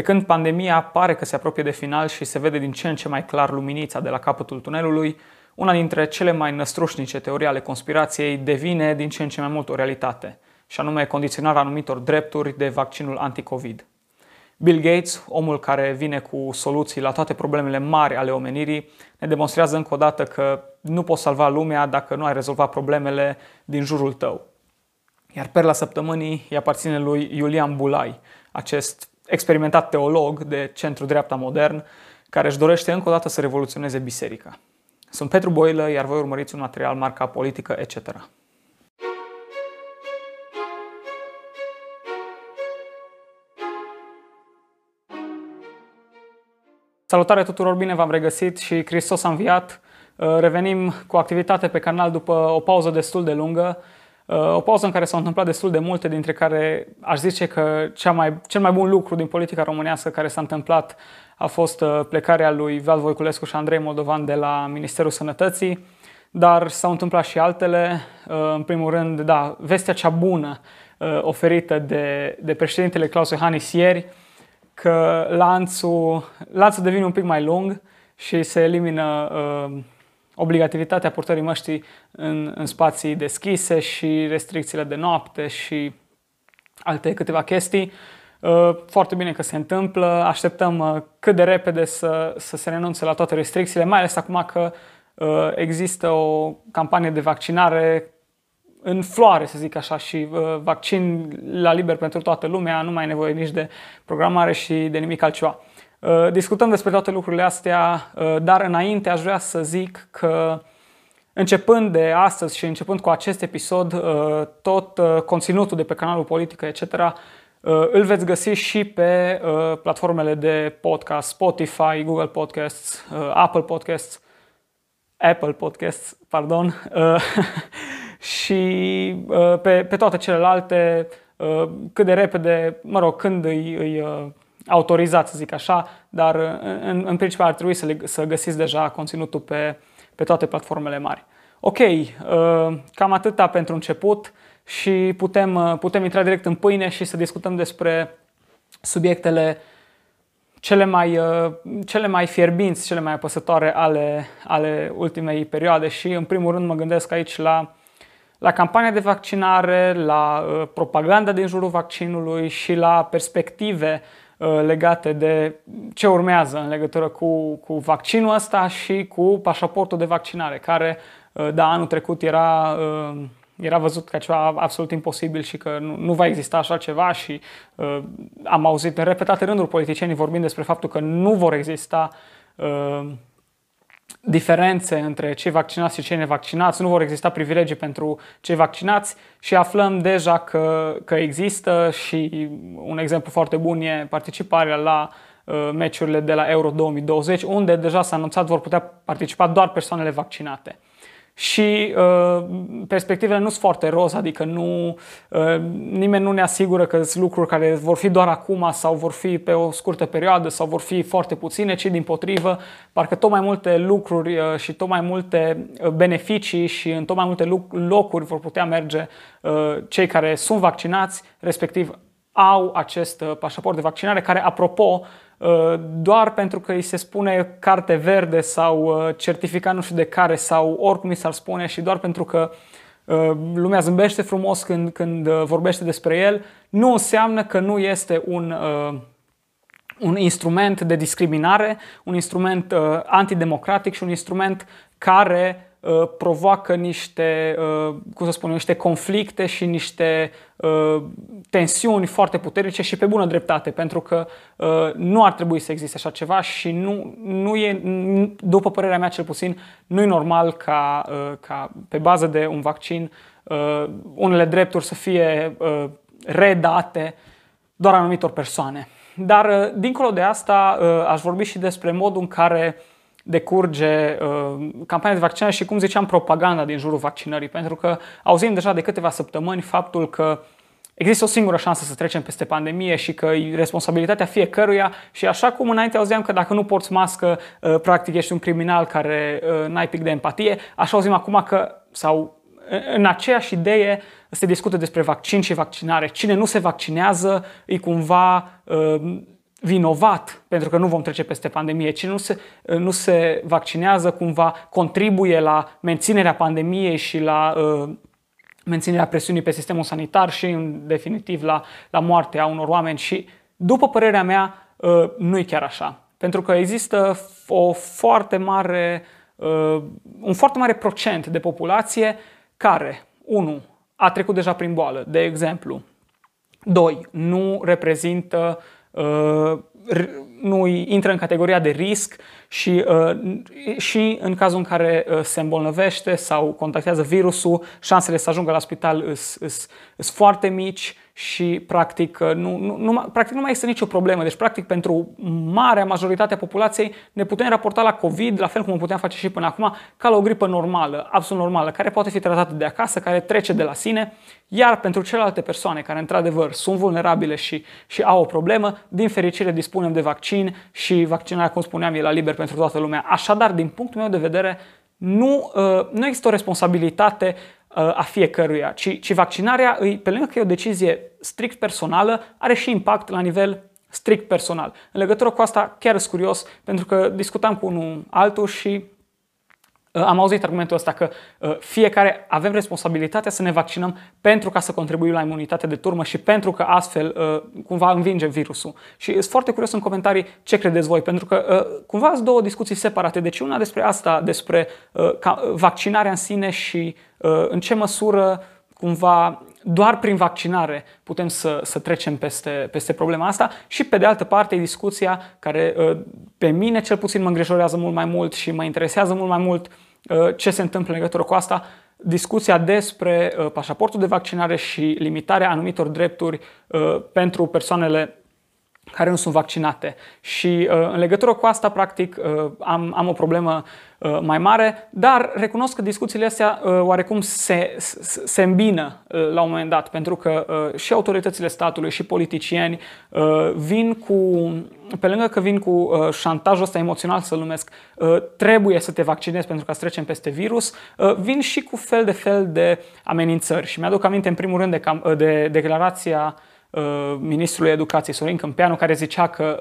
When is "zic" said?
99.58-99.76, 109.62-110.08, 135.36-135.52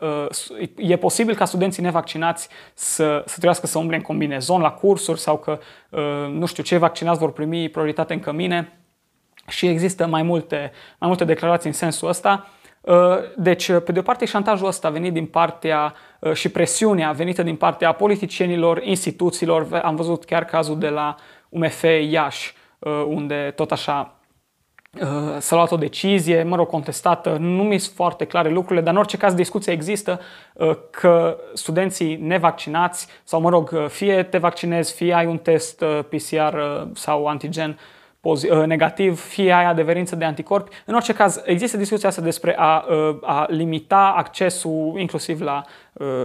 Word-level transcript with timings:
uh, 0.60 0.68
e 0.76 0.96
posibil 0.96 1.36
ca 1.36 1.46
studenții 1.46 1.84
nevaccinați 1.84 2.50
să, 2.74 3.24
să 3.26 3.32
trebuiască 3.32 3.68
să 3.68 3.78
umble 3.78 3.96
în 3.96 4.02
combinezon 4.02 4.62
la 4.62 4.72
cursuri 4.72 5.20
sau 5.20 5.38
că, 5.38 5.60
uh, 5.90 6.02
nu 6.32 6.46
știu, 6.46 6.64
cei 6.64 6.78
vaccinați 6.78 7.20
vor 7.20 7.32
primi 7.32 7.70
prioritate 7.70 8.14
în 8.14 8.20
cămine 8.20 8.80
și 9.48 9.68
există 9.68 10.08
mai 10.08 10.24
multe, 10.24 10.72
mai 11.00 11.10
multe 11.10 11.26
declarații 11.26 11.70
în 11.70 11.76
sensul 11.76 12.08
ăsta. 12.08 12.48
Deci, 13.36 13.72
pe 13.72 13.92
de 13.92 14.00
o 14.00 14.02
parte, 14.02 14.26
șantajul 14.26 14.68
ăsta 14.68 14.88
a 14.88 14.92
venit 14.92 15.14
din 15.14 15.26
partea 15.26 15.94
și 16.34 16.50
presiunea 16.50 17.12
venită 17.12 17.44
din 17.44 17.56
partea 17.56 17.92
politicienilor, 17.92 18.82
instituțiilor. 18.84 19.82
Am 19.84 19.96
văzut 19.96 20.26
chiar 20.26 20.46
cazul 20.46 20.80
de 20.80 20.90
la 20.90 21.16
UMF 21.50 21.84
Iași, 22.10 22.54
unde 23.08 23.54
tot 23.56 23.72
așa 23.72 24.19
Uh, 24.19 24.19
s-a 25.40 25.56
luat 25.56 25.72
o 25.72 25.78
decizie, 25.78 26.44
mă 26.44 26.56
rog, 26.56 26.68
contestată, 26.68 27.38
nu 27.40 27.64
mi 27.64 27.78
sunt 27.78 27.96
foarte 27.96 28.26
clare 28.26 28.50
lucrurile, 28.50 28.82
dar 28.82 28.94
în 28.94 29.00
orice 29.00 29.18
caz 29.18 29.34
discuția 29.34 29.74
există 29.74 30.20
uh, 30.54 30.72
că 30.90 31.38
studenții 31.54 32.16
nevaccinați 32.16 33.08
sau, 33.24 33.42
mă 33.42 33.50
rog, 33.50 33.72
uh, 33.74 33.86
fie 33.88 34.24
te 34.24 34.38
vaccinezi, 34.38 34.94
fie 34.94 35.14
ai 35.14 35.26
un 35.26 35.38
test 35.38 35.84
PCR 36.10 36.58
sau 36.94 37.26
antigen 37.26 37.80
negativ, 38.66 39.22
fie 39.22 39.52
ai 39.52 39.66
adeverință 39.66 40.16
de 40.16 40.26
anticorpi. 40.26 40.76
În 40.86 40.96
orice 40.96 41.14
caz, 41.14 41.42
există 41.46 41.78
discuția 41.78 42.10
asta 42.10 42.22
despre 42.22 42.56
a, 42.58 42.86
a 43.22 43.46
limita 43.50 44.14
accesul 44.18 44.96
inclusiv 44.98 45.42
la, 45.42 45.64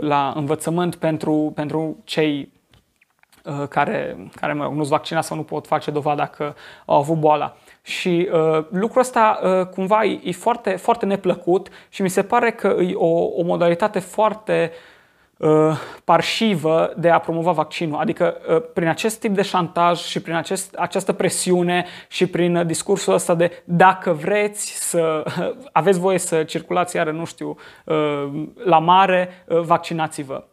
la 0.00 0.32
învățământ 0.36 0.94
pentru, 0.94 1.52
pentru 1.54 1.96
cei 2.04 2.52
care, 3.68 4.28
care 4.34 4.52
mă 4.52 4.64
rog, 4.64 4.72
nu-s 4.72 4.88
vaccinați 4.88 5.26
sau 5.26 5.36
nu 5.36 5.42
pot 5.42 5.66
face 5.66 5.90
dovada 5.90 6.26
că 6.26 6.54
au 6.84 6.96
avut 6.96 7.16
boala. 7.16 7.56
Și 7.86 8.28
uh, 8.32 8.64
lucrul 8.70 9.00
ăsta 9.00 9.40
uh, 9.42 9.66
cumva 9.66 10.04
e, 10.04 10.20
e 10.22 10.32
foarte, 10.32 10.70
foarte 10.70 11.06
neplăcut 11.06 11.68
și 11.88 12.02
mi 12.02 12.08
se 12.08 12.22
pare 12.22 12.50
că 12.50 12.76
e 12.80 12.94
o, 12.94 13.24
o 13.24 13.42
modalitate 13.42 13.98
foarte 13.98 14.72
uh, 15.36 15.78
parșivă 16.04 16.92
de 16.96 17.10
a 17.10 17.18
promova 17.18 17.52
vaccinul. 17.52 18.00
Adică 18.00 18.36
uh, 18.48 18.62
prin 18.74 18.88
acest 18.88 19.20
tip 19.20 19.34
de 19.34 19.42
șantaj 19.42 20.00
și 20.00 20.20
prin 20.20 20.34
acest, 20.34 20.74
această 20.74 21.12
presiune 21.12 21.86
și 22.08 22.26
prin 22.26 22.56
uh, 22.56 22.66
discursul 22.66 23.14
ăsta 23.14 23.34
de 23.34 23.62
dacă 23.64 24.12
vreți 24.12 24.88
să 24.88 25.24
uh, 25.26 25.50
aveți 25.72 25.98
voie 25.98 26.18
să 26.18 26.42
circulați 26.42 26.96
iară, 26.96 27.10
nu 27.10 27.24
știu, 27.24 27.56
uh, 27.84 28.46
la 28.64 28.78
mare, 28.78 29.44
uh, 29.46 29.60
vaccinați-vă 29.60 30.44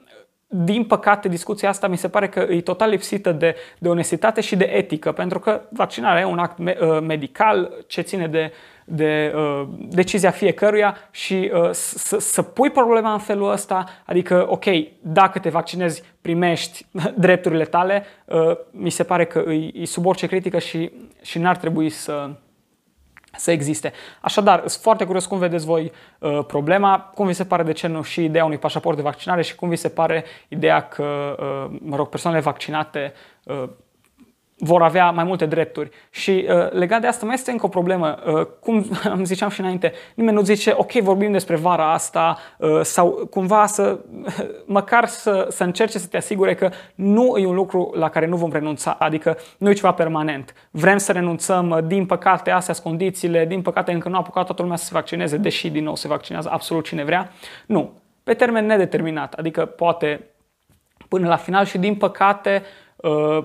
din 0.54 0.84
păcate, 0.84 1.28
discuția 1.28 1.70
asta 1.70 1.88
mi 1.88 1.98
se 1.98 2.10
pare 2.10 2.30
că 2.30 2.40
e 2.40 2.62
total 2.62 2.90
lipsită 2.90 3.32
de, 3.32 3.56
de 3.80 3.90
onestitate 3.90 4.42
și 4.42 4.56
de 4.56 4.66
etică, 4.66 5.12
pentru 5.12 5.40
că 5.40 5.62
vaccinarea 5.70 6.22
e 6.22 6.26
un 6.26 6.38
act 6.38 6.58
me- 6.58 6.78
uh, 6.82 7.00
medical 7.02 7.74
ce 7.88 8.02
ține 8.02 8.28
de, 8.28 8.52
de 8.86 9.34
uh, 9.36 9.68
decizia 9.78 10.32
fiecăruia 10.32 10.98
și 11.12 11.52
uh, 11.54 11.70
să, 11.72 12.20
să 12.20 12.42
pui 12.42 12.70
problema 12.70 13.14
în 13.14 13.20
felul 13.20 13.52
ăsta, 13.52 13.86
adică, 14.06 14.46
ok, 14.50 14.66
dacă 15.02 15.40
te 15.40 15.50
vaccinezi, 15.50 16.04
primești 16.22 16.86
drepturile 17.16 17.66
tale, 17.66 18.06
uh, 18.26 18.58
mi 18.72 18.90
se 18.90 19.04
pare 19.04 19.26
că 19.26 19.40
e, 19.40 19.72
e 19.74 19.86
sub 19.86 20.06
orice 20.06 20.28
critică 20.28 20.60
și, 20.60 20.92
și 21.22 21.40
n-ar 21.40 21.58
trebui 21.58 21.90
să, 21.90 22.30
să 23.38 23.52
existe. 23.52 23.94
Așadar, 24.22 24.60
sunt 24.60 24.82
foarte 24.84 25.06
curios 25.06 25.26
cum 25.26 25.38
vedeți 25.38 25.66
voi 25.66 25.92
uh, 26.20 26.46
problema, 26.48 27.12
cum 27.16 27.28
vi 27.28 27.34
se 27.34 27.46
pare 27.46 27.64
de 27.64 27.72
ce 27.72 27.88
nu 27.88 28.02
și 28.02 28.24
ideea 28.24 28.46
unui 28.46 28.58
pașaport 28.58 28.96
de 28.96 29.02
vaccinare 29.02 29.42
și 29.42 29.56
cum 29.56 29.70
vi 29.70 29.76
se 29.76 29.90
pare 29.90 30.24
ideea 30.48 30.88
că, 30.88 31.36
uh, 31.40 31.80
mă 31.84 31.96
rog, 31.96 32.10
persoanele 32.10 32.42
vaccinate 32.42 33.14
uh, 33.44 33.64
vor 34.64 34.82
avea 34.82 35.12
mai 35.12 35.24
multe 35.24 35.46
drepturi. 35.46 35.90
Și 36.10 36.48
uh, 36.50 36.72
legat 36.72 37.02
de 37.02 37.08
asta 37.08 37.26
mai 37.26 37.34
este 37.34 37.52
încă 37.52 37.66
o 37.66 37.70
problemă. 37.70 38.18
Uh, 38.26 38.46
cum 38.60 38.86
am 39.12 39.24
ziceam 39.24 39.50
și 39.50 39.60
înainte, 39.60 39.94
nimeni 40.16 40.36
nu 40.36 40.44
zice, 40.44 40.74
ok, 40.76 40.92
vorbim 40.92 41.32
despre 41.32 41.56
vara 41.56 41.94
asta 41.94 42.38
uh, 42.58 42.82
sau 42.82 43.28
cumva 43.30 43.66
să, 43.66 44.00
măcar 44.66 45.06
să, 45.06 45.48
să 45.50 45.64
încerce 45.64 46.00
să 46.00 46.08
te 46.08 46.18
asigure 46.18 46.56
că 46.56 46.70
nu 46.96 47.38
e 47.38 47.46
un 47.46 47.56
lucru 47.56 47.92
la 47.96 48.10
care 48.10 48.26
nu 48.26 48.36
vom 48.36 48.52
renunța, 48.52 48.92
adică 48.92 49.38
nu 49.58 49.70
e 49.70 49.74
ceva 49.74 49.92
permanent. 49.92 50.54
Vrem 50.72 50.98
să 50.98 51.12
renunțăm, 51.12 51.70
uh, 51.70 51.78
din 51.86 52.06
păcate, 52.06 52.52
astea 52.52 52.74
sunt 52.74 52.86
condițiile, 52.86 53.46
din 53.46 53.62
păcate 53.62 53.92
încă 53.92 54.10
nu 54.10 54.16
a 54.16 54.20
apucat 54.20 54.46
toată 54.46 54.62
lumea 54.62 54.78
să 54.78 54.86
se 54.86 54.92
vaccineze, 54.94 55.38
deși 55.38 55.70
din 55.70 55.84
nou 55.84 55.96
se 55.96 56.08
vaccinează 56.08 56.50
absolut 56.52 56.86
cine 56.86 57.04
vrea. 57.04 57.32
Nu. 57.66 57.92
Pe 58.24 58.34
termen 58.34 58.66
nedeterminat, 58.66 59.34
adică 59.34 59.66
poate 59.66 60.26
până 61.08 61.28
la 61.28 61.36
final 61.36 61.66
și 61.66 61.78
din 61.78 61.96
păcate 61.96 62.64
uh, 62.96 63.44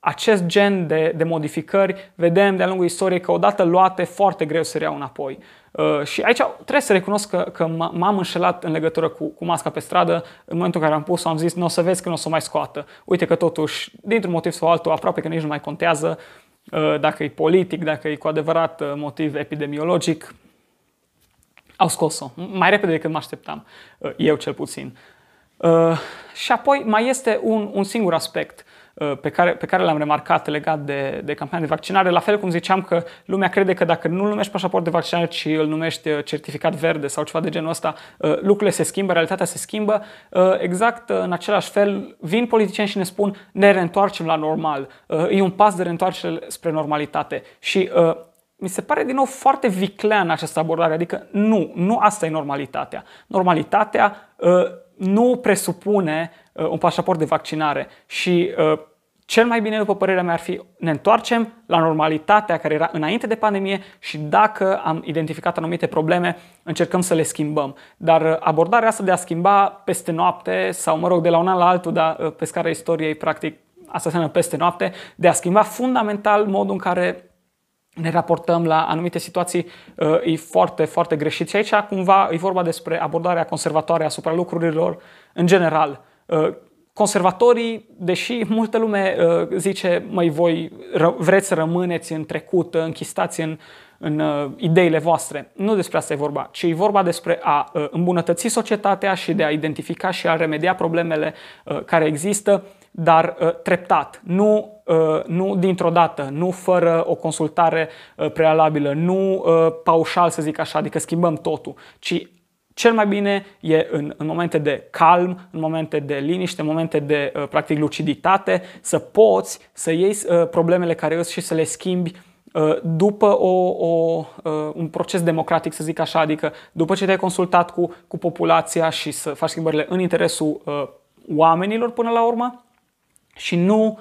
acest 0.00 0.44
gen 0.44 0.86
de, 0.86 1.12
de 1.16 1.24
modificări 1.24 2.12
vedem 2.14 2.56
de-a 2.56 2.66
lungul 2.66 2.84
istoriei 2.84 3.20
că 3.20 3.32
odată 3.32 3.62
luate 3.62 4.04
foarte 4.04 4.44
greu 4.44 4.62
se 4.62 4.78
reau 4.78 4.94
înapoi. 4.94 5.38
Uh, 5.70 6.04
și 6.04 6.22
aici 6.22 6.40
trebuie 6.54 6.80
să 6.80 6.92
recunosc 6.92 7.30
că, 7.30 7.50
că 7.52 7.66
m-am 7.66 8.16
înșelat 8.16 8.64
în 8.64 8.72
legătură 8.72 9.08
cu, 9.08 9.26
cu 9.26 9.44
masca 9.44 9.70
pe 9.70 9.80
stradă. 9.80 10.24
În 10.44 10.56
momentul 10.56 10.80
în 10.80 10.86
care 10.86 10.98
am 10.98 11.04
pus-o 11.04 11.28
am 11.28 11.36
zis 11.36 11.54
nu 11.54 11.64
o 11.64 11.68
să 11.68 11.82
vezi 11.82 12.02
că 12.02 12.08
nu 12.08 12.14
o 12.14 12.18
să 12.18 12.28
o 12.28 12.30
mai 12.30 12.40
scoată. 12.40 12.86
Uite 13.04 13.26
că 13.26 13.34
totuși, 13.34 13.90
dintr-un 14.02 14.32
motiv 14.32 14.52
sau 14.52 14.68
altul, 14.68 14.92
aproape 14.92 15.20
că 15.20 15.28
nici 15.28 15.40
nu 15.40 15.48
mai 15.48 15.60
contează 15.60 16.18
uh, 16.72 17.00
dacă 17.00 17.22
e 17.22 17.28
politic, 17.28 17.84
dacă 17.84 18.08
e 18.08 18.16
cu 18.16 18.28
adevărat 18.28 18.80
uh, 18.80 18.92
motiv 18.96 19.34
epidemiologic. 19.34 20.34
Au 21.76 21.88
scos-o 21.88 22.30
mai 22.52 22.70
repede 22.70 22.92
decât 22.92 23.10
mă 23.10 23.16
așteptam, 23.16 23.66
uh, 23.98 24.12
eu 24.16 24.36
cel 24.36 24.54
puțin. 24.54 24.96
Uh, 25.56 25.98
și 26.34 26.52
apoi 26.52 26.82
mai 26.86 27.08
este 27.08 27.40
un, 27.42 27.70
un 27.72 27.84
singur 27.84 28.14
aspect 28.14 28.64
Uh, 28.64 28.69
pe 29.20 29.30
care, 29.30 29.50
pe 29.50 29.66
care 29.66 29.82
l-am 29.82 29.98
remarcat 29.98 30.46
legat 30.46 30.78
de, 30.78 31.20
de 31.24 31.34
campania 31.34 31.66
de 31.66 31.72
vaccinare, 31.74 32.10
la 32.10 32.18
fel 32.18 32.38
cum 32.38 32.50
ziceam 32.50 32.82
că 32.82 33.04
lumea 33.24 33.48
crede 33.48 33.74
că 33.74 33.84
dacă 33.84 34.08
nu 34.08 34.26
numești 34.26 34.52
pașaport 34.52 34.84
de 34.84 34.90
vaccinare, 34.90 35.26
ci 35.26 35.44
îl 35.44 35.66
numești 35.66 36.08
uh, 36.08 36.24
certificat 36.24 36.74
verde 36.74 37.06
sau 37.06 37.24
ceva 37.24 37.40
de 37.40 37.48
genul 37.48 37.68
ăsta, 37.68 37.94
uh, 38.18 38.40
lucrurile 38.40 38.70
se 38.70 38.82
schimbă, 38.82 39.12
realitatea 39.12 39.46
se 39.46 39.58
schimbă. 39.58 40.02
Exact 40.58 41.10
în 41.10 41.32
același 41.32 41.70
fel, 41.70 42.16
vin 42.20 42.46
politicieni 42.46 42.88
și 42.88 42.96
ne 42.96 43.02
spun 43.02 43.36
ne 43.52 43.70
reîntoarcem 43.70 44.26
la 44.26 44.36
normal. 44.36 44.88
E 45.30 45.40
un 45.40 45.50
pas 45.50 45.74
de 45.76 45.82
reîntoarcere 45.82 46.38
spre 46.46 46.70
normalitate. 46.70 47.42
Și 47.58 47.90
mi 48.56 48.68
se 48.68 48.80
pare 48.80 49.04
din 49.04 49.14
nou 49.14 49.24
foarte 49.24 49.68
viclean 49.68 50.30
această 50.30 50.58
abordare, 50.58 50.94
adică 50.94 51.26
nu, 51.30 51.72
nu 51.74 51.98
asta 51.98 52.26
e 52.26 52.30
normalitatea. 52.30 53.04
Normalitatea 53.26 54.34
nu 55.00 55.38
presupune 55.42 56.30
un 56.52 56.78
pașaport 56.78 57.18
de 57.18 57.24
vaccinare 57.24 57.88
și 58.06 58.50
cel 59.30 59.46
mai 59.46 59.60
bine, 59.60 59.78
după 59.78 59.96
părerea 59.96 60.22
mea, 60.22 60.32
ar 60.32 60.38
fi 60.38 60.60
ne 60.78 60.90
întoarcem 60.90 61.52
la 61.66 61.78
normalitatea 61.78 62.56
care 62.56 62.74
era 62.74 62.90
înainte 62.92 63.26
de 63.26 63.34
pandemie 63.34 63.80
și 63.98 64.18
dacă 64.18 64.80
am 64.84 65.02
identificat 65.04 65.56
anumite 65.56 65.86
probleme, 65.86 66.36
încercăm 66.62 67.00
să 67.00 67.14
le 67.14 67.22
schimbăm. 67.22 67.76
Dar 67.96 68.22
uh, 68.22 68.36
abordarea 68.40 68.88
asta 68.88 69.02
de 69.02 69.10
a 69.10 69.16
schimba 69.16 69.66
peste 69.84 70.12
noapte 70.12 70.70
sau, 70.70 70.98
mă 70.98 71.08
rog, 71.08 71.22
de 71.22 71.28
la 71.28 71.38
un 71.38 71.48
an 71.48 71.58
la 71.58 71.68
altul, 71.68 71.92
dar 71.92 72.16
uh, 72.18 72.32
pe 72.32 72.44
scara 72.44 72.68
istoriei, 72.68 73.14
practic, 73.14 73.58
asta 73.86 74.02
înseamnă 74.04 74.28
peste 74.28 74.56
noapte, 74.56 74.92
de 75.14 75.28
a 75.28 75.32
schimba 75.32 75.62
fundamental 75.62 76.46
modul 76.46 76.72
în 76.72 76.78
care 76.78 77.29
ne 78.00 78.10
raportăm 78.10 78.66
la 78.66 78.82
anumite 78.82 79.18
situații 79.18 79.66
uh, 79.96 80.20
e 80.24 80.36
foarte, 80.36 80.84
foarte 80.84 81.16
greșit. 81.16 81.48
Și 81.48 81.56
aici 81.56 81.74
cumva 81.74 82.28
e 82.30 82.36
vorba 82.36 82.62
despre 82.62 83.00
abordarea 83.00 83.44
conservatoare 83.44 84.04
asupra 84.04 84.32
lucrurilor 84.32 84.98
în 85.32 85.46
general 85.46 86.00
conservatorii, 86.92 87.88
deși 87.98 88.44
multă 88.48 88.78
lume 88.78 89.16
uh, 89.18 89.48
zice, 89.56 90.04
mai 90.10 90.28
voi 90.28 90.72
vreți 91.16 91.46
să 91.46 91.54
rămâneți 91.54 92.12
în 92.12 92.24
trecut, 92.24 92.74
închistați 92.74 93.40
în, 93.40 93.58
în 93.98 94.18
uh, 94.18 94.50
ideile 94.56 94.98
voastre. 94.98 95.50
Nu 95.54 95.74
despre 95.74 95.98
asta 95.98 96.12
e 96.12 96.16
vorba, 96.16 96.48
ci 96.52 96.62
e 96.62 96.74
vorba 96.74 97.02
despre 97.02 97.38
a 97.42 97.70
uh, 97.72 97.86
îmbunătăți 97.90 98.48
societatea 98.48 99.14
și 99.14 99.32
de 99.32 99.44
a 99.44 99.50
identifica 99.50 100.10
și 100.10 100.28
a 100.28 100.36
remedia 100.36 100.74
problemele 100.74 101.34
uh, 101.64 101.84
care 101.84 102.04
există, 102.04 102.64
dar 102.90 103.36
uh, 103.40 103.54
treptat, 103.62 104.20
nu, 104.24 104.56
uh, 104.56 104.79
nu 105.26 105.56
dintr-o 105.56 105.90
dată, 105.90 106.28
nu 106.32 106.50
fără 106.50 107.04
o 107.06 107.14
consultare 107.14 107.88
uh, 108.16 108.32
prealabilă, 108.32 108.92
nu 108.92 109.32
uh, 109.32 109.72
paușal 109.84 110.30
să 110.30 110.42
zic 110.42 110.58
așa, 110.58 110.78
adică 110.78 110.98
schimbăm 110.98 111.34
totul, 111.34 111.74
ci 111.98 112.26
cel 112.74 112.92
mai 112.92 113.06
bine 113.06 113.46
e 113.60 113.86
în, 113.90 114.14
în 114.16 114.26
momente 114.26 114.58
de 114.58 114.86
calm, 114.90 115.38
în 115.50 115.60
momente 115.60 115.98
de 115.98 116.14
liniște, 116.14 116.60
în 116.60 116.66
momente 116.66 116.98
de 116.98 117.32
uh, 117.36 117.48
practic 117.48 117.78
luciditate, 117.78 118.62
să 118.80 118.98
poți 118.98 119.58
să 119.72 119.92
iei 119.92 120.16
uh, 120.28 120.48
problemele 120.48 120.94
care 120.94 121.18
îți 121.18 121.32
și 121.32 121.40
să 121.40 121.54
le 121.54 121.64
schimbi 121.64 122.12
uh, 122.52 122.76
după 122.82 123.38
o, 123.38 123.68
o, 123.86 124.24
un 124.74 124.88
proces 124.88 125.22
democratic, 125.22 125.72
să 125.72 125.84
zic 125.84 125.98
așa, 125.98 126.20
adică 126.20 126.52
după 126.72 126.94
ce 126.94 127.04
te-ai 127.04 127.16
consultat 127.16 127.70
cu, 127.70 127.94
cu 128.06 128.18
populația 128.18 128.90
și 128.90 129.10
să 129.10 129.30
faci 129.30 129.50
schimbările 129.50 129.86
în 129.88 130.00
interesul 130.00 130.60
oamenilor 131.36 131.90
până 131.90 132.10
la 132.10 132.26
urmă 132.26 132.64
și 133.36 133.56
nu 133.56 133.98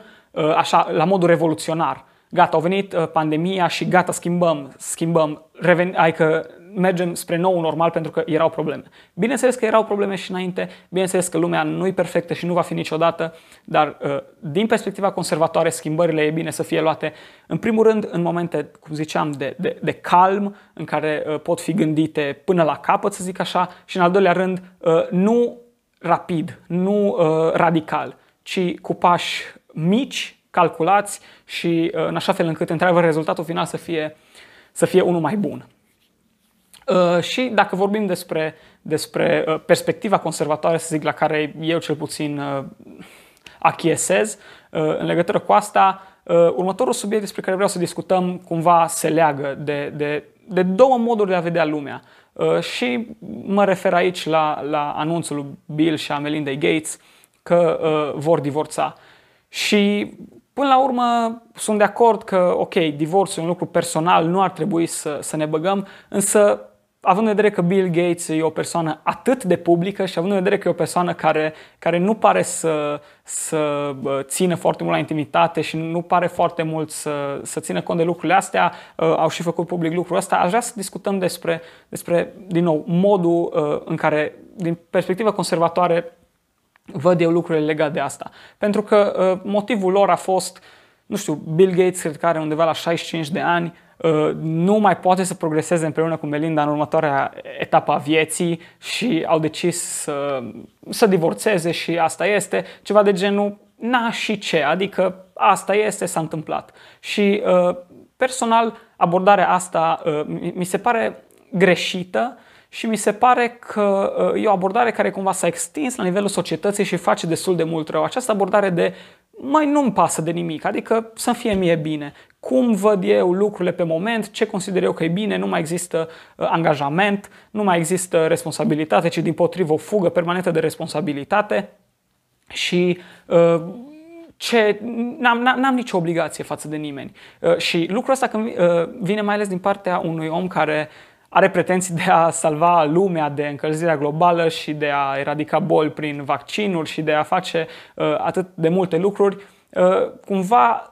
așa 0.56 0.88
la 0.92 1.04
modul 1.04 1.28
revoluționar. 1.28 2.06
Gata, 2.30 2.58
a 2.58 2.60
venit 2.60 2.96
pandemia 3.14 3.68
și 3.68 3.88
gata, 3.88 4.12
schimbăm, 4.12 4.74
schimbăm, 4.78 5.46
reveni, 5.60 5.96
adică 5.96 6.46
mergem 6.76 7.14
spre 7.14 7.36
nou 7.36 7.60
normal 7.60 7.90
pentru 7.90 8.12
că 8.12 8.24
erau 8.26 8.50
probleme. 8.50 8.84
Bineînțeles 9.14 9.56
că 9.56 9.66
erau 9.66 9.86
probleme 9.86 10.16
și 10.16 10.32
înainte, 10.32 10.70
bineînțeles 10.90 11.28
că 11.28 11.38
lumea 11.38 11.64
nu 11.64 11.88
e 11.88 11.94
perfectă 11.94 12.34
și 12.34 12.46
nu 12.46 12.54
va 12.54 12.62
fi 12.62 12.74
niciodată, 12.74 13.34
dar 13.64 13.98
uh, 14.02 14.18
din 14.40 14.66
perspectiva 14.66 15.12
conservatoare 15.12 15.70
schimbările 15.70 16.22
e 16.22 16.32
bine 16.32 16.52
să 16.52 16.64
fie 16.64 16.82
luate 16.82 17.14
în 17.48 17.58
primul 17.58 17.84
rând 17.84 18.08
în 18.12 18.22
momente, 18.22 18.72
cum 18.80 18.96
ziceam, 18.96 19.32
de, 19.32 19.56
de, 19.58 19.80
de 19.82 19.92
calm, 19.92 20.56
în 20.74 20.86
care 20.86 21.24
uh, 21.28 21.40
pot 21.40 21.62
fi 21.62 21.74
gândite 21.74 22.42
până 22.46 22.64
la 22.64 22.78
capăt, 22.78 23.14
să 23.14 23.24
zic 23.24 23.40
așa, 23.40 23.70
și 23.86 23.98
în 23.98 24.04
al 24.04 24.12
doilea 24.12 24.32
rând 24.32 24.62
uh, 24.78 25.10
nu 25.10 25.58
rapid, 26.00 26.60
nu 26.68 27.16
radical, 27.54 28.16
ci 28.42 28.80
cu 28.82 28.94
pași 28.94 29.44
mici, 29.88 30.38
calculați 30.50 31.20
și 31.46 31.92
în 31.94 32.16
așa 32.16 32.32
fel 32.32 32.48
încât, 32.48 32.70
într-adevăr, 32.70 33.04
rezultatul 33.04 33.44
final 33.44 33.66
să 33.66 33.78
fie, 33.78 34.16
să 34.72 34.86
fie 34.86 35.02
unul 35.02 35.22
mai 35.22 35.36
bun. 35.36 35.66
Uh, 36.90 37.22
și 37.22 37.42
dacă 37.54 37.76
vorbim 37.76 38.06
despre, 38.06 38.56
despre 38.82 39.46
uh, 39.48 39.60
perspectiva 39.66 40.18
conservatoare, 40.18 40.78
să 40.78 40.88
zic, 40.96 41.04
la 41.04 41.12
care 41.12 41.56
eu 41.60 41.80
cel 41.80 41.96
puțin 41.96 42.40
uh, 42.40 42.64
achiesez, 43.60 44.38
în 44.70 45.06
legătură 45.06 45.40
cu 45.40 45.52
asta, 45.52 46.02
următorul 46.56 46.94
subiect 46.94 47.24
despre 47.24 47.42
care 47.42 47.56
vreau 47.56 47.70
să 47.70 47.80
discutăm 47.80 48.38
cumva 48.38 48.88
se 48.88 49.10
leagă 49.10 49.58
de, 49.60 49.94
de, 49.96 50.24
de 50.48 50.64
două 50.64 50.98
moduri 50.98 51.30
de 51.30 51.36
a 51.36 51.40
vedea 51.40 51.66
lumea. 51.66 52.02
Și 52.62 53.08
mă 53.44 53.66
refer 53.66 53.94
aici 53.94 54.26
la, 54.26 54.62
la 54.62 54.92
anunțul 54.92 55.36
lui 55.36 55.46
Bill 55.66 55.96
și 55.96 56.12
a 56.12 56.20
Melinda 56.20 56.52
Gates 56.52 57.00
că 57.44 57.80
vor 58.16 58.40
divorța. 58.40 58.96
Și 59.50 60.14
Până 60.60 60.72
la 60.72 60.84
urmă, 60.84 61.42
sunt 61.56 61.78
de 61.78 61.84
acord 61.84 62.24
că, 62.24 62.54
ok, 62.58 62.74
divorțul 62.74 63.40
e 63.40 63.42
un 63.42 63.52
lucru 63.52 63.66
personal, 63.66 64.26
nu 64.26 64.42
ar 64.42 64.50
trebui 64.50 64.86
să, 64.86 65.18
să 65.22 65.36
ne 65.36 65.46
băgăm, 65.46 65.88
însă 66.10 66.70
având 67.02 67.28
în 67.28 67.36
vedere 67.36 67.54
că 67.54 67.62
Bill 67.62 67.88
Gates 67.88 68.28
e 68.28 68.42
o 68.42 68.50
persoană 68.50 69.00
atât 69.04 69.44
de 69.44 69.58
publică 69.58 70.06
și 70.06 70.18
având 70.18 70.34
în 70.34 70.40
vedere 70.40 70.58
că 70.58 70.68
e 70.68 70.72
o 70.72 70.74
persoană 70.74 71.14
care, 71.14 71.54
care 71.80 71.98
nu 71.98 72.14
pare 72.14 72.42
să, 72.42 73.02
să 73.24 74.04
țină 74.22 74.56
foarte 74.56 74.84
mult 74.84 74.96
la 74.96 75.02
intimitate 75.02 75.62
și 75.62 75.78
nu 75.78 76.02
pare 76.02 76.28
foarte 76.28 76.64
mult 76.64 76.92
să, 76.92 77.40
să 77.44 77.60
țină 77.60 77.82
cont 77.82 77.98
de 77.98 78.04
lucrurile 78.04 78.34
astea, 78.34 78.72
uh, 78.96 79.14
au 79.18 79.30
și 79.30 79.42
făcut 79.42 79.68
public 79.68 79.94
lucrul 79.94 80.18
ăsta, 80.18 80.36
aș 80.36 80.48
vrea 80.48 80.62
să 80.62 80.74
discutăm 80.76 81.20
despre, 81.20 81.62
despre 81.90 82.34
din 82.48 82.64
nou, 82.64 82.84
modul 82.88 83.54
uh, 83.56 83.82
în 83.86 83.96
care, 83.96 84.36
din 84.56 84.78
perspectivă 84.90 85.32
conservatoare, 85.32 86.19
văd 86.94 87.22
eu 87.22 87.32
lucrurile 87.32 87.66
legate 87.66 87.92
de 87.92 88.00
asta. 88.00 88.30
Pentru 88.58 88.82
că 88.82 89.30
uh, 89.34 89.52
motivul 89.52 89.92
lor 89.92 90.10
a 90.10 90.16
fost, 90.16 90.64
nu 91.06 91.16
știu, 91.16 91.34
Bill 91.34 91.72
Gates 91.72 92.02
cred 92.02 92.18
că 92.18 92.26
are 92.26 92.40
undeva 92.40 92.66
la 92.66 92.74
65 92.74 93.30
de 93.30 93.40
ani, 93.40 93.74
Uh, 94.04 94.32
nu 94.42 94.76
mai 94.76 94.98
poate 94.98 95.24
să 95.24 95.34
progreseze 95.34 95.86
împreună 95.86 96.18
cu 96.18 96.26
Melinda 96.26 96.64
în 96.64 96.70
următoarea 96.70 97.34
etapă 97.60 97.92
a 97.92 97.98
vieții 97.98 98.62
și 98.78 99.26
au 99.28 99.40
decis 99.40 99.82
să, 99.82 100.44
să 100.90 101.06
divorțeze 101.06 101.72
și 101.72 101.98
asta 101.98 102.26
este 102.26 102.66
ceva 102.82 103.04
de 103.04 103.14
genul 103.14 103.58
na 103.76 104.12
și 104.12 104.38
ce, 104.38 104.64
adică 104.64 105.26
asta 105.34 105.76
este, 105.76 106.06
s-a 106.06 106.20
întâmplat. 106.20 106.72
Și 107.00 107.44
uh, 107.46 107.76
personal 108.18 108.78
abordarea 108.96 109.50
asta 109.50 110.02
uh, 110.06 110.22
mi 110.54 110.66
se 110.66 110.78
pare 110.78 111.24
greșită 111.52 112.38
și 112.70 112.88
mi 112.88 112.96
se 112.96 113.14
pare 113.14 113.58
că 113.60 114.14
e 114.36 114.48
o 114.48 114.52
abordare 114.52 114.92
care 114.92 115.12
cumva 115.12 115.32
s-a 115.32 115.48
extins 115.48 115.96
la 115.96 116.04
nivelul 116.04 116.28
societății 116.28 116.84
și 116.84 116.96
face 116.96 117.28
destul 117.28 117.56
de 117.56 117.64
mult 117.64 117.90
rău. 117.90 118.04
Această 118.04 118.32
abordare 118.32 118.70
de 118.70 118.94
mai 119.42 119.66
nu-mi 119.66 119.92
pasă 119.92 120.22
de 120.22 120.32
nimic, 120.32 120.66
adică 120.66 121.12
să 121.16 121.32
fie 121.32 121.54
mie 121.54 121.76
bine 121.76 122.14
cum 122.40 122.74
văd 122.74 123.04
eu 123.04 123.34
lucrurile 123.34 123.72
pe 123.72 123.84
moment, 123.84 124.32
ce 124.32 124.46
consider 124.46 124.84
eu 124.84 124.94
că 124.94 125.04
e 125.04 125.08
bine, 125.08 125.38
nu 125.38 125.48
mai 125.48 125.60
există 125.60 126.10
uh, 126.36 126.48
angajament, 126.50 127.30
nu 127.52 127.64
mai 127.64 127.78
există 127.78 128.28
responsabilitate, 128.28 129.08
ci 129.08 129.18
din 129.18 129.34
potrivă 129.34 129.74
o 129.74 129.78
fugă 129.78 130.10
permanentă 130.10 130.52
de 130.52 130.60
responsabilitate 130.60 131.70
și 132.48 133.00
uh, 133.26 133.62
ce, 134.38 134.80
n-am, 135.18 135.40
n-am 135.40 135.76
nicio 135.76 135.98
obligație 135.98 136.44
față 136.44 136.68
de 136.68 136.76
nimeni. 136.76 137.12
Uh, 137.40 137.58
și 137.58 137.88
lucrul 137.90 138.14
ăsta 138.14 138.28
când 138.28 138.50
vine 139.00 139.22
mai 139.22 139.36
ales 139.36 139.48
din 139.48 139.60
partea 139.60 139.98
unui 139.98 140.28
om 140.28 140.48
care 140.48 140.90
are 141.30 141.50
pretenții 141.50 141.94
de 141.94 142.12
a 142.12 142.30
salva 142.30 142.84
lumea 142.84 143.30
de 143.30 143.48
încălzirea 143.48 143.98
globală 143.98 144.48
și 144.48 144.74
de 144.74 144.90
a 144.94 145.18
eradica 145.18 145.60
boli 145.60 145.90
prin 145.90 146.24
vaccinuri 146.24 146.90
și 146.90 147.02
de 147.02 147.14
a 147.14 147.24
face 147.24 147.68
atât 148.18 148.48
de 148.54 148.70
multe 148.70 148.98
lucruri, 148.98 149.38
cumva 150.26 150.92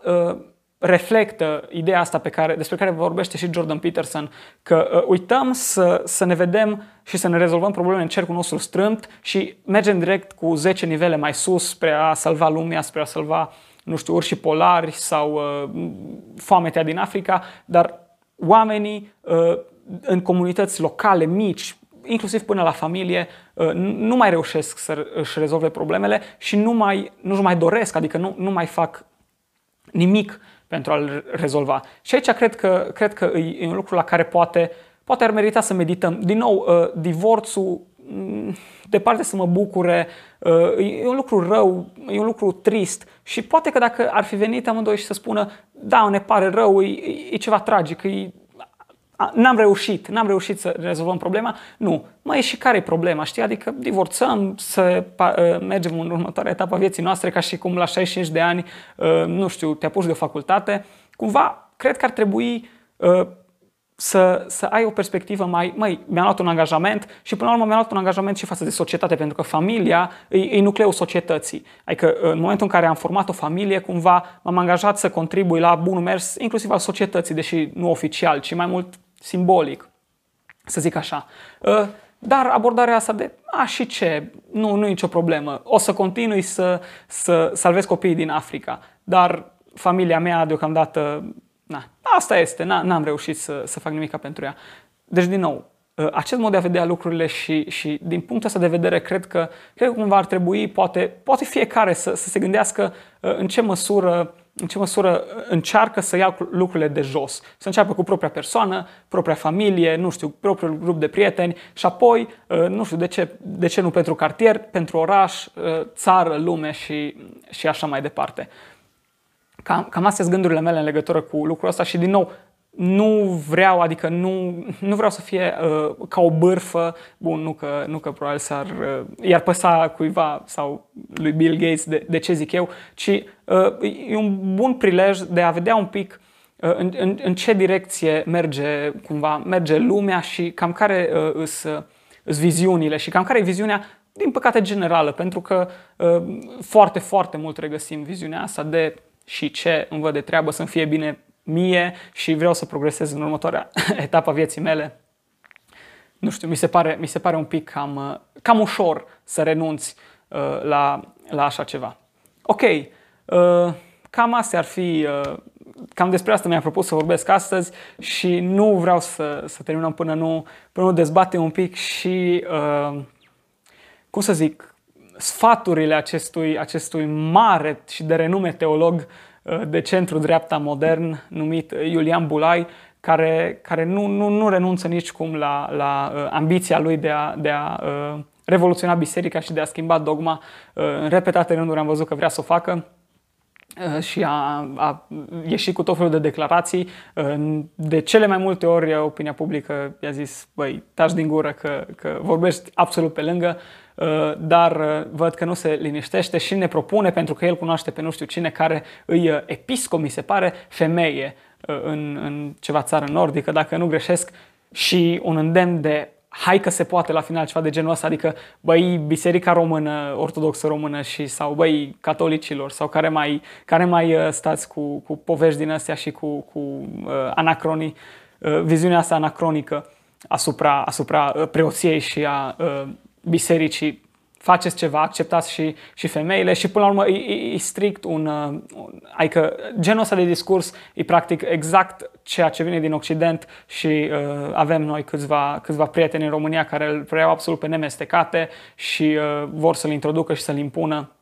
reflectă 0.80 1.68
ideea 1.72 2.00
asta 2.00 2.18
pe 2.18 2.30
care, 2.30 2.56
despre 2.56 2.76
care 2.76 2.92
vorbește 2.92 3.38
și 3.38 3.54
Jordan 3.54 3.80
Peterson, 3.80 4.32
că 4.64 4.90
uh, 4.94 5.04
uităm 5.08 5.52
să, 5.52 6.02
să 6.06 6.26
ne 6.26 6.36
vedem 6.36 6.84
și 7.04 7.18
să 7.18 7.28
ne 7.28 7.38
rezolvăm 7.38 7.72
problemele 7.72 8.04
în 8.04 8.10
cercul 8.10 8.36
nostru 8.36 8.58
strâmt 8.58 9.10
și 9.22 9.56
mergem 9.66 10.00
direct 10.00 10.32
cu 10.32 10.56
10 10.56 10.86
nivele 10.86 11.16
mai 11.16 11.34
sus 11.34 11.70
spre 11.70 11.92
a 11.92 12.14
salva 12.14 12.50
lumea, 12.50 12.82
spre 12.82 13.02
a 13.02 13.06
salva 13.06 13.54
nu 13.84 13.96
știu, 13.96 14.14
urși 14.14 14.36
polari 14.36 14.92
sau 14.92 15.34
uh, 15.34 15.90
foametea 16.36 16.84
din 16.84 16.98
Africa, 16.98 17.44
dar 17.66 18.00
oamenii 18.36 19.14
uh, 19.22 19.60
în 20.02 20.22
comunități 20.22 20.82
locale 20.82 21.26
mici, 21.26 21.78
inclusiv 22.04 22.42
până 22.42 22.64
la 22.64 22.72
familie, 22.72 23.28
uh, 23.54 23.74
nu 23.74 24.16
mai 24.16 24.30
reușesc 24.30 24.78
să 24.78 25.06
își 25.16 25.40
rezolve 25.40 25.70
problemele 25.70 26.22
și 26.38 26.56
nu 26.56 26.72
mai, 26.72 27.12
nu 27.22 27.42
mai 27.42 27.56
doresc, 27.56 27.96
adică 27.96 28.18
nu, 28.18 28.36
nu 28.38 28.52
mai 28.52 28.66
fac 28.66 29.06
nimic 29.92 30.40
pentru 30.68 30.92
a-l 30.92 31.24
rezolva. 31.32 31.82
Și 32.02 32.16
aici 32.16 32.32
cred 32.32 32.56
că, 32.56 32.92
cred 32.94 33.14
că 33.14 33.26
e 33.36 33.68
un 33.68 33.76
lucru 33.76 33.96
la 33.96 34.04
care 34.04 34.24
poate, 34.24 34.72
poate 35.04 35.24
ar 35.24 35.32
merita 35.32 35.62
să 35.62 35.74
medităm. 35.74 36.20
Din 36.20 36.38
nou, 36.38 36.66
uh, 36.68 36.92
divorțul, 36.96 37.82
mm, 37.96 38.56
departe 38.90 39.24
să 39.24 39.36
mă 39.36 39.46
bucure, 39.46 40.08
e 40.78 41.08
un 41.08 41.16
lucru 41.16 41.48
rău, 41.48 41.86
e 42.08 42.20
un 42.20 42.26
lucru 42.26 42.52
trist 42.52 43.08
și 43.24 43.42
poate 43.42 43.70
că 43.70 43.80
dacă 43.80 44.10
ar 44.12 44.24
fi 44.24 44.36
venit 44.36 44.68
amândoi 44.68 44.98
și 44.98 45.06
să 45.06 45.14
spună 45.14 45.52
da, 45.72 46.10
ne 46.10 46.20
pare 46.20 46.50
rău, 46.50 46.82
e, 46.82 47.30
e 47.32 47.38
ceva 47.38 47.60
tragic, 47.60 48.04
e 48.04 48.34
n-am 49.34 49.58
reușit, 49.58 50.08
n-am 50.08 50.28
reușit 50.28 50.60
să 50.60 50.76
rezolvăm 50.80 51.18
problema. 51.18 51.56
Nu. 51.78 52.06
Mai 52.22 52.38
e 52.38 52.42
și 52.42 52.58
care 52.58 52.78
e 52.78 52.82
problema, 52.82 53.24
știi? 53.24 53.42
Adică 53.42 53.74
divorțăm, 53.78 54.54
să 54.58 55.04
ă, 55.20 55.60
mergem 55.62 56.00
în 56.00 56.10
următoarea 56.10 56.52
etapă 56.52 56.76
a 56.76 56.78
vieții 56.78 57.04
noastre, 57.04 57.30
ca 57.30 57.40
și 57.40 57.58
cum 57.58 57.76
la 57.76 57.86
65 57.86 58.34
de 58.34 58.42
ani, 58.42 58.66
ă, 59.00 59.26
nu 59.26 59.48
știu, 59.48 59.74
te 59.74 59.86
apuci 59.86 60.06
de 60.06 60.12
o 60.12 60.14
facultate. 60.14 60.86
Cumva, 61.16 61.72
cred 61.76 61.98
că 61.98 62.06
ar 62.06 62.12
trebui 62.12 62.70
ă, 63.02 63.28
să, 64.00 64.46
să 64.48 64.66
ai 64.66 64.84
o 64.86 64.90
perspectivă 64.90 65.46
mai, 65.46 65.74
mai 65.76 66.00
mi-am 66.06 66.24
luat 66.24 66.40
un 66.40 66.48
angajament 66.48 67.22
și 67.22 67.36
până 67.36 67.50
la 67.50 67.56
urmă 67.56 67.66
mi-am 67.66 67.78
luat 67.78 67.92
un 67.92 67.98
angajament 67.98 68.38
și 68.38 68.46
față 68.46 68.64
de 68.64 68.70
societate, 68.70 69.16
pentru 69.16 69.36
că 69.36 69.42
familia 69.42 70.12
e, 70.30 70.38
e 70.38 70.62
nucleul 70.62 70.92
societății. 70.92 71.66
Adică 71.86 72.16
în 72.22 72.40
momentul 72.40 72.66
în 72.66 72.72
care 72.72 72.86
am 72.86 72.96
format 72.96 73.30
o 73.30 73.34
familie, 73.34 73.80
cumva 73.80 74.40
m-am 74.42 74.58
angajat 74.58 74.98
să 74.98 75.10
contribui 75.10 75.60
la 75.60 75.76
bunul 75.76 76.02
mers, 76.02 76.36
inclusiv 76.40 76.72
al 76.72 76.80
societății, 76.80 77.36
deși 77.36 77.70
nu 77.74 77.90
oficial, 77.90 78.40
ci 78.40 78.54
mai 78.54 78.66
mult 78.66 78.94
simbolic, 79.20 79.90
să 80.66 80.82
zic 80.82 80.96
așa. 80.96 81.28
Ă, 81.64 81.88
dar 82.20 82.46
abordarea 82.46 82.96
asta 82.96 83.14
de, 83.14 83.32
a, 83.46 83.66
și 83.66 83.86
ce, 83.86 84.32
nu, 84.52 84.76
nu 84.76 84.86
e 84.86 84.90
nicio 84.90 85.08
problemă, 85.08 85.62
o 85.64 85.78
să 85.78 85.94
continui 85.94 86.42
să, 86.42 86.82
să 87.08 87.52
salvez 87.54 87.86
copiii 87.86 88.16
din 88.16 88.30
Africa, 88.30 88.80
dar 89.04 89.52
familia 89.74 90.20
mea 90.20 90.46
deocamdată, 90.46 91.34
na, 91.64 91.84
asta 92.02 92.38
este, 92.38 92.64
n-am 92.64 93.04
reușit 93.04 93.38
să, 93.38 93.64
să 93.66 93.80
fac 93.80 93.92
nimic 93.92 94.18
pentru 94.18 94.44
ea. 94.44 94.56
Deci, 95.04 95.26
din 95.26 95.40
nou, 95.40 95.72
ă, 95.98 96.10
acest 96.14 96.42
mod 96.42 96.52
de 96.52 96.58
a 96.58 96.60
vedea 96.60 96.86
lucrurile 96.86 97.26
și, 97.26 97.70
și 97.70 98.00
din 98.04 98.22
punctul 98.22 98.48
ăsta 98.48 98.60
de 98.60 98.68
vedere 98.68 99.02
cred 99.02 99.26
că, 99.26 99.50
cred 99.76 99.90
că 99.90 99.96
cumva 99.96 100.18
ar 100.18 100.26
trebui, 100.26 100.68
poate, 100.68 101.14
poate 101.24 101.46
fiecare 101.46 101.94
să, 101.94 102.14
să 102.14 102.30
se 102.30 102.40
gândească 102.40 102.94
ă, 103.24 103.34
în 103.36 103.48
ce 103.48 103.62
măsură 103.62 104.34
în 104.58 104.68
ce 104.68 104.78
măsură 104.78 105.24
încearcă 105.50 106.02
să 106.02 106.18
ia 106.18 106.38
lucrurile 106.52 106.88
de 106.88 107.02
jos. 107.02 107.42
Să 107.58 107.68
înceapă 107.68 107.94
cu 107.94 108.04
propria 108.04 108.30
persoană, 108.30 108.88
propria 109.08 109.36
familie, 109.36 109.96
nu 109.96 110.10
știu, 110.10 110.30
propriul 110.30 110.78
grup 110.78 111.00
de 111.00 111.08
prieteni 111.08 111.56
și 111.74 111.86
apoi, 111.86 112.28
uh, 112.48 112.68
nu 112.68 112.84
știu, 112.84 112.98
de 112.98 113.08
ce, 113.08 113.28
de 113.42 113.68
ce 113.68 113.82
nu 113.82 113.90
pentru 113.90 114.16
cartier, 114.16 114.58
pentru 114.58 114.98
oraș, 114.98 115.46
uh, 115.46 115.86
țară, 115.96 116.38
lume 116.38 116.72
și, 116.72 117.16
și 117.50 117.68
așa 117.68 117.88
mai 117.88 118.02
departe. 118.02 118.50
Cam, 119.64 119.84
cam 119.84 120.06
astea 120.06 120.24
sunt 120.24 120.36
gândurile 120.36 120.62
mele 120.62 120.78
în 120.78 120.84
legătură 120.84 121.22
cu 121.22 121.46
lucrul 121.46 121.70
ăsta 121.70 121.84
și 121.84 121.98
din 121.98 122.10
nou 122.10 122.32
nu 122.78 123.42
vreau, 123.50 123.80
adică 123.80 124.08
nu, 124.08 124.66
nu 124.80 124.96
vreau 124.96 125.10
să 125.10 125.22
fie 125.22 125.54
uh, 125.62 126.08
ca 126.10 126.22
o 126.22 126.32
bârfă, 126.32 126.96
bun, 127.18 127.40
nu 127.40 127.54
că, 127.54 127.86
nu 127.88 128.00
că 128.00 128.12
probabil 128.12 128.40
s-ar, 128.40 128.66
uh, 128.66 129.06
iar 129.22 129.40
păsa 129.40 129.94
cuiva 129.96 130.44
sau 130.46 130.90
lui 131.14 131.32
Bill 131.32 131.58
Gates 131.58 131.86
de, 131.86 132.06
de 132.10 132.18
ce 132.18 132.34
zic 132.34 132.52
eu, 132.52 132.70
ci 132.94 133.08
uh, 133.44 134.06
e 134.08 134.16
un 134.16 134.56
bun 134.56 134.74
prilej 134.74 135.20
de 135.20 135.42
a 135.42 135.52
vedea 135.52 135.76
un 135.76 135.86
pic 135.86 136.22
uh, 136.56 136.76
în, 136.76 136.94
în, 136.98 137.20
în 137.24 137.36
ce 137.36 137.54
direcție 137.54 138.24
merge 138.26 138.92
cumva 139.06 139.38
merge 139.38 139.78
lumea 139.78 140.20
și 140.20 140.52
cam 140.52 140.72
care 140.72 141.10
uh, 141.14 141.32
îs, 141.34 141.64
uh, 141.64 141.84
viziunile 142.24 142.98
și 142.98 143.10
cam 143.10 143.24
care 143.24 143.40
e 143.40 143.44
viziunea 143.44 143.86
din 144.14 144.32
păcate 144.32 144.62
generală, 144.62 145.12
pentru 145.12 145.42
că 145.42 145.70
uh, 145.98 146.38
foarte, 146.62 147.00
foarte 147.00 147.38
mult 147.38 147.58
regăsim 147.58 148.04
viziunea 148.04 148.42
asta 148.42 148.64
de 148.64 148.96
și 149.26 149.52
ce 149.52 149.88
îmi 149.90 150.02
văd 150.02 150.14
de 150.14 150.22
treabă 150.22 150.52
să-mi 150.52 150.68
fie 150.68 150.86
bine 150.86 151.20
mie 151.48 151.94
și 152.14 152.34
vreau 152.34 152.54
să 152.54 152.66
progresez 152.66 153.12
în 153.12 153.22
următoarea 153.22 153.70
etapă 154.06 154.30
a 154.30 154.34
vieții 154.34 154.62
mele. 154.62 155.00
Nu 156.18 156.30
știu, 156.30 156.48
mi 156.48 156.56
se 156.56 156.68
pare, 156.68 156.98
mi 157.00 157.08
se 157.08 157.20
pare 157.20 157.36
un 157.36 157.46
pic 157.46 157.70
cam, 157.70 157.96
uh, 157.96 158.16
cam 158.42 158.60
ușor 158.60 159.06
să 159.24 159.44
renunți 159.44 159.96
uh, 160.28 160.62
la, 160.64 161.14
la 161.30 161.46
așa 161.46 161.64
ceva. 161.64 161.98
Ok, 162.42 162.62
uh, 162.62 163.74
cam 164.10 164.34
astea 164.34 164.60
ar 164.60 164.66
fi, 164.66 165.08
uh, 165.26 165.38
cam 165.94 166.10
despre 166.10 166.34
asta 166.34 166.48
mi-am 166.48 166.62
propus 166.62 166.88
să 166.88 166.96
vorbesc 166.96 167.30
astăzi 167.30 167.72
și 168.00 168.40
nu 168.40 168.78
vreau 168.78 169.00
să, 169.00 169.44
să 169.48 169.64
terminăm 169.64 169.94
până 169.94 170.14
nu, 170.14 170.46
până 170.72 170.86
nu 170.86 170.94
dezbatem 170.94 171.44
un 171.44 171.52
pic 171.52 171.76
și, 171.76 172.46
uh, 172.52 173.00
cum 174.10 174.22
să 174.22 174.34
zic, 174.34 174.76
sfaturile 175.18 175.94
acestui, 175.94 176.60
acestui 176.60 177.06
mare 177.06 177.82
și 177.88 178.04
de 178.04 178.16
renume 178.16 178.54
teolog 178.54 178.94
Uh, 178.94 179.27
de 179.68 179.82
centru-dreapta 179.82 180.58
modern 180.58 181.20
numit 181.28 181.72
Iulian 181.72 182.28
Bulai, 182.28 182.68
care, 183.00 183.60
care 183.62 183.84
nu, 183.84 184.06
nu, 184.06 184.30
nu 184.30 184.50
renunță 184.50 184.88
nicicum 184.88 185.36
la, 185.36 185.70
la 185.76 186.12
uh, 186.16 186.28
ambiția 186.32 186.80
lui 186.80 186.98
de 186.98 187.10
a, 187.10 187.36
de 187.36 187.50
a 187.50 187.80
uh, 187.84 188.20
revoluționa 188.46 188.94
biserica 188.94 189.40
și 189.40 189.54
de 189.54 189.60
a 189.60 189.66
schimba 189.66 189.98
dogma. 189.98 190.42
În 190.74 191.10
repetate 191.10 191.54
rânduri 191.54 191.80
am 191.80 191.86
văzut 191.86 192.08
că 192.08 192.16
vrea 192.16 192.30
să 192.30 192.40
o 192.40 192.44
facă 192.44 192.86
și 194.00 194.24
a, 194.24 194.70
a 194.76 195.08
ieșit 195.48 195.74
cu 195.74 195.84
tot 195.84 195.96
felul 195.96 196.12
de 196.12 196.20
declarații. 196.20 196.88
De 197.76 198.00
cele 198.00 198.28
mai 198.28 198.38
multe 198.38 198.66
ori 198.66 198.96
opinia 198.96 199.34
publică 199.34 199.96
i-a 200.00 200.12
zis, 200.12 200.48
băi, 200.54 200.84
taci 200.94 201.14
din 201.14 201.28
gură 201.28 201.52
că, 201.52 201.86
că 201.96 202.20
vorbești 202.22 202.72
absolut 202.74 203.14
pe 203.14 203.22
lângă. 203.22 203.58
Uh, 203.96 204.34
dar 204.40 204.76
uh, 204.76 205.06
văd 205.12 205.34
că 205.34 205.46
nu 205.46 205.54
se 205.54 205.78
liniștește 205.82 206.38
și 206.38 206.56
ne 206.56 206.68
propune, 206.68 207.12
pentru 207.12 207.34
că 207.34 207.46
el 207.46 207.58
cunoaște 207.58 207.92
pe 207.92 208.02
nu 208.02 208.12
știu 208.12 208.26
cine, 208.26 208.50
care 208.50 208.84
îi 209.06 209.30
uh, 209.30 209.40
episcop, 209.46 210.00
mi 210.00 210.10
se 210.10 210.22
pare, 210.22 210.54
femeie 210.70 211.36
în, 211.84 212.20
în 212.24 212.54
ceva 212.60 212.82
țară 212.82 213.06
nordică, 213.12 213.52
dacă 213.52 213.78
nu 213.78 213.88
greșesc, 213.88 214.32
și 214.72 215.20
un 215.24 215.38
îndemn 215.38 215.82
de 215.82 216.10
hai 216.44 216.60
că 216.60 216.70
se 216.70 216.84
poate 216.84 217.12
la 217.12 217.22
final 217.22 217.46
ceva 217.46 217.62
de 217.62 217.70
genul 217.70 217.92
ăsta, 217.92 218.08
adică 218.08 218.36
băi 218.60 218.98
biserica 219.08 219.54
română, 219.54 220.16
ortodoxă 220.18 220.68
română 220.68 221.02
și 221.02 221.28
sau 221.28 221.54
băi 221.54 221.96
catolicilor 222.02 222.72
sau 222.72 222.88
care 222.88 223.10
mai, 223.10 223.42
care 223.66 223.86
mai 223.86 224.16
stați 224.30 224.68
cu, 224.68 225.00
cu 225.00 225.18
povești 225.18 225.60
din 225.60 225.72
astea 225.72 225.96
și 225.96 226.12
cu, 226.12 226.40
cu 226.40 226.60
uh, 226.60 227.12
anacronii, 227.36 227.96
uh, 228.38 228.62
viziunea 228.62 228.98
asta 228.98 229.16
anacronică 229.16 229.90
asupra, 230.28 230.82
asupra 230.82 231.26
preoției 231.52 232.00
și 232.00 232.26
a 232.26 232.56
uh, 232.60 232.84
bisericii 233.22 234.07
faceți 234.38 234.76
ceva, 234.76 235.02
acceptați 235.02 235.52
și, 235.52 235.76
și 235.94 236.08
femeile 236.08 236.54
și 236.54 236.70
până 236.70 236.86
la 236.86 236.92
urmă 236.92 237.08
e, 237.08 237.54
e 237.54 237.58
strict 237.58 238.04
un, 238.04 238.26
uh, 238.26 238.60
un... 238.76 239.00
Adică 239.16 239.56
genul 239.80 240.02
ăsta 240.02 240.16
de 240.16 240.26
discurs 240.26 240.74
e 240.94 241.04
practic 241.04 241.42
exact 241.50 242.10
ceea 242.24 242.50
ce 242.50 242.64
vine 242.64 242.80
din 242.80 242.94
Occident 242.94 243.48
și 243.68 243.88
uh, 243.88 244.52
avem 244.54 244.82
noi 244.82 245.04
câțiva, 245.04 245.60
câțiva 245.64 245.86
prieteni 245.86 246.24
în 246.24 246.30
România 246.30 246.66
care 246.66 246.90
îl 246.90 247.04
preiau 247.04 247.30
absolut 247.30 247.60
pe 247.60 247.68
nemestecate 247.68 248.50
și 248.76 249.04
uh, 249.04 249.50
vor 249.54 249.76
să-l 249.76 249.92
introducă 249.92 250.34
și 250.34 250.42
să-l 250.42 250.58
impună. 250.58 251.10
Uh, 251.12 251.17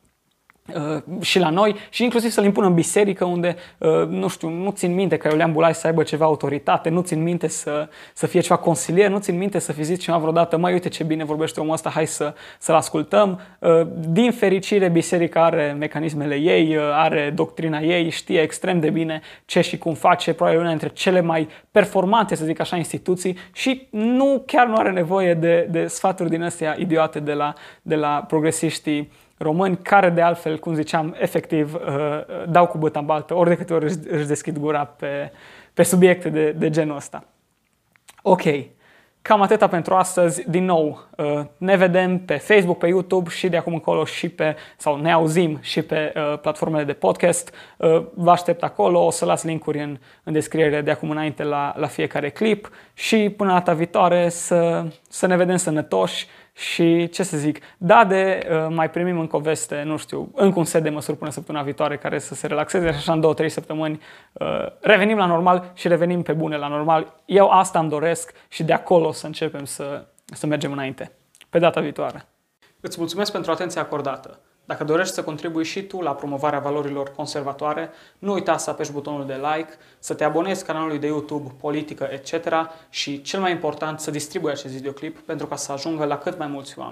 și 1.20 1.38
la 1.38 1.50
noi 1.50 1.76
și 1.90 2.02
inclusiv 2.02 2.30
să-l 2.30 2.44
impună 2.44 2.66
în 2.66 2.74
biserică 2.74 3.24
unde, 3.24 3.56
uh, 3.78 4.06
nu 4.08 4.28
știu, 4.28 4.48
nu 4.48 4.70
țin 4.70 4.94
minte 4.94 5.16
că 5.16 5.28
Iulian 5.28 5.52
Bulai 5.52 5.74
să 5.74 5.86
aibă 5.86 6.02
ceva 6.02 6.24
autoritate, 6.24 6.88
nu 6.88 7.00
țin 7.00 7.22
minte 7.22 7.48
să, 7.48 7.88
să 8.14 8.26
fie 8.26 8.40
ceva 8.40 8.56
consilier, 8.56 9.10
nu 9.10 9.18
țin 9.18 9.36
minte 9.36 9.58
să 9.58 9.72
fi 9.72 9.82
zis 9.82 9.98
ceva 9.98 10.18
vreodată, 10.18 10.56
mai 10.56 10.72
uite 10.72 10.88
ce 10.88 11.04
bine 11.04 11.24
vorbește 11.24 11.60
omul 11.60 11.72
ăsta, 11.72 11.90
hai 11.90 12.06
să, 12.06 12.34
să-l 12.58 12.74
ascultăm. 12.74 13.40
Uh, 13.58 13.86
din 14.08 14.32
fericire, 14.32 14.88
biserica 14.88 15.44
are 15.44 15.76
mecanismele 15.78 16.34
ei, 16.34 16.76
are 16.78 17.32
doctrina 17.34 17.78
ei, 17.78 18.10
știe 18.10 18.40
extrem 18.40 18.80
de 18.80 18.90
bine 18.90 19.20
ce 19.44 19.60
și 19.60 19.78
cum 19.78 19.94
face, 19.94 20.32
probabil 20.32 20.60
una 20.60 20.68
dintre 20.68 20.88
cele 20.88 21.20
mai 21.20 21.48
performante, 21.70 22.34
să 22.34 22.44
zic 22.44 22.60
așa, 22.60 22.76
instituții 22.76 23.36
și 23.52 23.88
nu 23.90 24.42
chiar 24.46 24.66
nu 24.66 24.74
are 24.74 24.90
nevoie 24.90 25.34
de, 25.34 25.68
de 25.70 25.86
sfaturi 25.86 26.30
din 26.30 26.42
astea 26.42 26.76
idiote 26.78 27.20
de 27.20 27.32
la, 27.32 27.52
de 27.82 27.94
la 27.94 28.24
progresiștii 28.28 29.10
români 29.38 29.78
care 29.82 30.10
de 30.10 30.20
altfel, 30.20 30.58
cum 30.58 30.74
ziceam, 30.74 31.16
efectiv 31.18 31.74
uh, 31.74 32.48
dau 32.48 32.66
cu 32.66 32.78
băta 32.78 32.98
în 32.98 33.06
baltă 33.06 33.34
ori 33.34 33.48
de 33.48 33.56
câte 33.56 33.74
ori 33.74 33.84
își 33.84 34.26
deschid 34.26 34.58
gura 34.58 34.84
pe, 34.84 35.32
pe 35.74 35.82
subiecte 35.82 36.28
de, 36.28 36.50
de 36.50 36.70
genul 36.70 36.96
ăsta. 36.96 37.24
Ok, 38.22 38.42
cam 39.22 39.42
atâta 39.42 39.68
pentru 39.68 39.94
astăzi. 39.94 40.50
Din 40.50 40.64
nou, 40.64 41.06
uh, 41.16 41.40
ne 41.58 41.76
vedem 41.76 42.18
pe 42.18 42.36
Facebook, 42.36 42.78
pe 42.78 42.86
YouTube 42.86 43.30
și 43.30 43.48
de 43.48 43.56
acum 43.56 43.72
încolo 43.72 44.04
și 44.04 44.28
pe, 44.28 44.56
sau 44.76 44.96
ne 44.96 45.12
auzim 45.12 45.58
și 45.60 45.82
pe 45.82 46.12
uh, 46.16 46.38
platformele 46.38 46.84
de 46.84 46.92
podcast. 46.92 47.54
Vă 48.14 48.30
aștept 48.30 48.62
acolo, 48.62 49.04
o 49.04 49.10
să 49.10 49.24
las 49.24 49.44
linkuri 49.44 49.78
în, 49.78 49.98
în 50.22 50.32
descriere 50.32 50.80
de 50.80 50.90
acum 50.90 51.10
înainte 51.10 51.42
la, 51.42 51.74
la 51.76 51.86
fiecare 51.86 52.30
clip 52.30 52.70
și 52.94 53.34
până 53.36 53.52
data 53.52 53.72
viitoare 53.72 54.28
să, 54.28 54.84
să 55.08 55.26
ne 55.26 55.36
vedem 55.36 55.56
sănătoși 55.56 56.26
Și 56.56 57.08
ce 57.08 57.22
să 57.22 57.36
zic, 57.36 57.58
da, 57.78 58.04
de 58.04 58.48
uh, 58.50 58.66
mai 58.74 58.90
primim 58.90 59.18
încă 59.18 59.36
o 59.36 59.38
veste, 59.38 59.82
nu 59.82 59.96
știu, 59.96 60.30
încă 60.34 60.58
un 60.58 60.64
set 60.64 60.82
de 60.82 60.90
măsuri 60.90 61.16
până 61.16 61.30
săptămâna 61.30 61.64
viitoare 61.64 61.96
care 61.96 62.18
să 62.18 62.34
se 62.34 62.46
relaxeze 62.46 62.90
și 62.90 62.96
așa 62.96 63.12
în 63.12 63.20
două, 63.20 63.34
trei 63.34 63.48
săptămâni 63.48 64.00
uh, 64.32 64.66
revenim 64.80 65.16
la 65.16 65.26
normal 65.26 65.70
și 65.74 65.88
revenim 65.88 66.22
pe 66.22 66.32
bune 66.32 66.56
la 66.56 66.68
normal. 66.68 67.20
Eu 67.24 67.48
asta 67.48 67.78
îmi 67.78 67.88
doresc 67.88 68.32
și 68.48 68.64
de 68.64 68.72
acolo 68.72 69.12
să 69.12 69.26
începem 69.26 69.64
să, 69.64 70.06
să 70.24 70.46
mergem 70.46 70.72
înainte, 70.72 71.12
pe 71.50 71.58
data 71.58 71.80
viitoare. 71.80 72.24
Îți 72.80 72.98
mulțumesc 72.98 73.32
pentru 73.32 73.50
atenția 73.50 73.80
acordată. 73.80 74.38
Dacă 74.66 74.84
dorești 74.84 75.14
să 75.14 75.22
contribui 75.22 75.64
și 75.64 75.82
tu 75.82 76.00
la 76.00 76.14
promovarea 76.14 76.58
valorilor 76.58 77.12
conservatoare, 77.16 77.90
nu 78.18 78.32
uita 78.32 78.56
să 78.56 78.70
apeși 78.70 78.92
butonul 78.92 79.26
de 79.26 79.34
like, 79.34 79.72
să 79.98 80.14
te 80.14 80.24
abonezi 80.24 80.64
canalului 80.64 80.98
de 80.98 81.06
YouTube, 81.06 81.54
politică, 81.60 82.08
etc. 82.10 82.52
și, 82.88 83.22
cel 83.22 83.40
mai 83.40 83.50
important, 83.50 84.00
să 84.00 84.10
distribui 84.10 84.50
acest 84.50 84.74
videoclip 84.74 85.18
pentru 85.18 85.46
ca 85.46 85.56
să 85.56 85.72
ajungă 85.72 86.04
la 86.04 86.18
cât 86.18 86.38
mai 86.38 86.46
mulți 86.46 86.78
oameni. 86.78 86.84